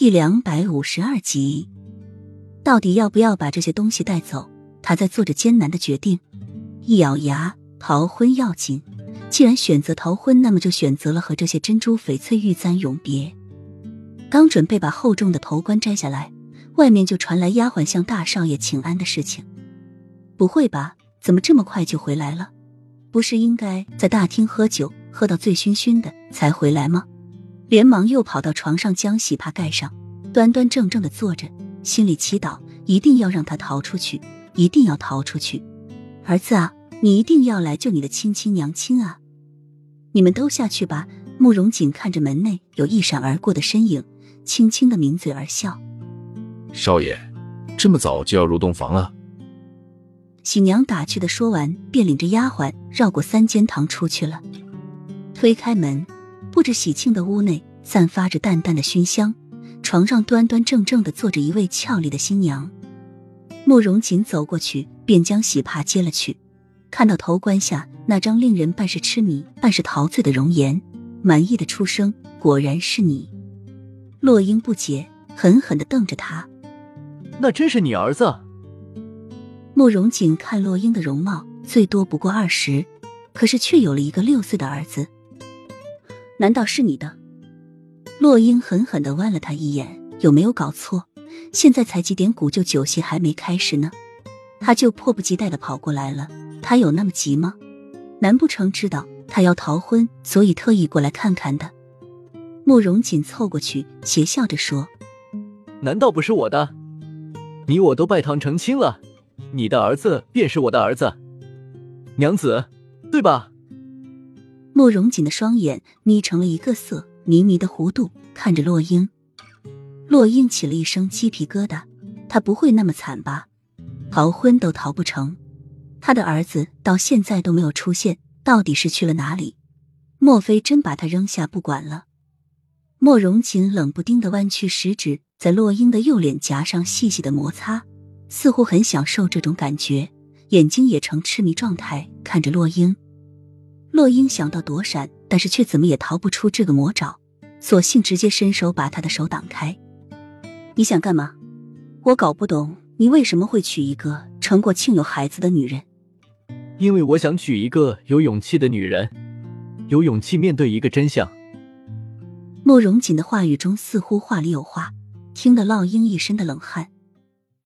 [0.00, 1.68] 第两百五十二集，
[2.62, 4.48] 到底要不要把这些东西带走？
[4.80, 6.20] 他在做着艰难的决定。
[6.82, 8.80] 一咬牙，逃婚要紧。
[9.28, 13.34] 既然选择逃婚，那么就选择了和这些珍珠翡翠玉簪永别。
[14.30, 16.32] 刚准备把厚重的头冠摘下来，
[16.76, 19.44] 外面就传来丫鬟向大少爷请安的事情。
[20.36, 20.94] 不会吧？
[21.20, 22.50] 怎么这么快就回来了？
[23.10, 27.02] 不是应该在大厅喝酒，喝到醉醺醺的才回来吗？
[27.68, 29.92] 连忙又跑到床上，将喜帕盖上，
[30.32, 31.46] 端端正正的坐着，
[31.82, 34.20] 心里祈祷，一定要让他逃出去，
[34.54, 35.62] 一定要逃出去。
[36.24, 39.18] 儿子啊，你一定要来救你的亲亲娘亲啊！
[40.12, 41.06] 你们都下去吧。
[41.40, 44.02] 慕容锦看着门内有一闪而过的身影，
[44.44, 45.78] 轻轻的抿嘴而笑。
[46.72, 47.16] 少爷，
[47.76, 49.12] 这么早就要入洞房了？
[50.42, 54.40] 喜娘打趣的说完，便领着丫鬟绕过三间堂出去了。
[55.34, 56.06] 推开门。
[56.50, 59.34] 布置喜庆的屋内散发着淡淡的熏香，
[59.82, 62.70] 床上端端正正的坐着一位俏丽的新娘。
[63.64, 66.36] 慕容锦走过去，便将喜帕接了去，
[66.90, 70.80] 看到头冠下那张令人半是痴迷、半是陶醉的容颜，
[71.22, 73.28] 满意的出声：“果然是你。”
[74.20, 76.48] 洛英不解，狠狠的瞪着他
[77.38, 78.34] ：“那真是你儿子？”
[79.74, 82.84] 慕容锦看洛英的容貌，最多不过二十，
[83.32, 85.06] 可是却有了一个六岁的儿子。
[86.40, 87.16] 难道是你的？
[88.20, 91.04] 洛英狠狠的剜了他一眼，有没有搞错？
[91.52, 93.90] 现在才几点，古旧酒席还没开始呢，
[94.60, 96.28] 他就迫不及待的跑过来了。
[96.62, 97.54] 他有那么急吗？
[98.20, 101.70] 难不成知道他要逃婚，所以特意过来看看的？
[102.64, 104.86] 慕容锦凑过去，邪笑着说
[105.82, 106.70] ：“难道不是我的？
[107.66, 109.00] 你我都拜堂成亲了，
[109.52, 111.14] 你的儿子便是我的儿子，
[112.16, 112.66] 娘子，
[113.10, 113.50] 对吧？”
[114.72, 119.08] 慕容锦的双眼眯成了一个色，迷迷的弧度看着洛英。
[120.06, 121.82] 洛英起了一声鸡皮疙瘩，
[122.28, 123.46] 他不会那么惨吧？
[124.10, 125.36] 逃婚都逃不成，
[126.00, 129.56] 他的儿子到现在都没有出现，到底是去了哪里？
[130.18, 132.04] 莫非真把他扔下不管了？
[132.98, 137.84] 慕容锦冷不丁的弯曲食指在洛英的右脸颊上细细的摩擦，
[138.28, 140.08] 似乎很享受这种感觉，
[140.48, 142.96] 眼睛也呈痴迷状态看着洛英。
[143.98, 147.18] 洛英想到躲闪，但是却怎么也逃不出这个魔爪，
[147.58, 149.76] 索性直接伸手把他的手挡开。
[150.76, 151.32] 你想干嘛？
[152.04, 155.82] 我搞不懂你为什么会娶一个成过庆有孩子的女人。
[156.78, 159.10] 因为我想娶一个有勇气的女人，
[159.88, 161.28] 有勇气面对一个真相。
[162.62, 164.92] 慕容锦的话语中似乎话里有话，
[165.34, 166.86] 听得洛英一身的冷汗。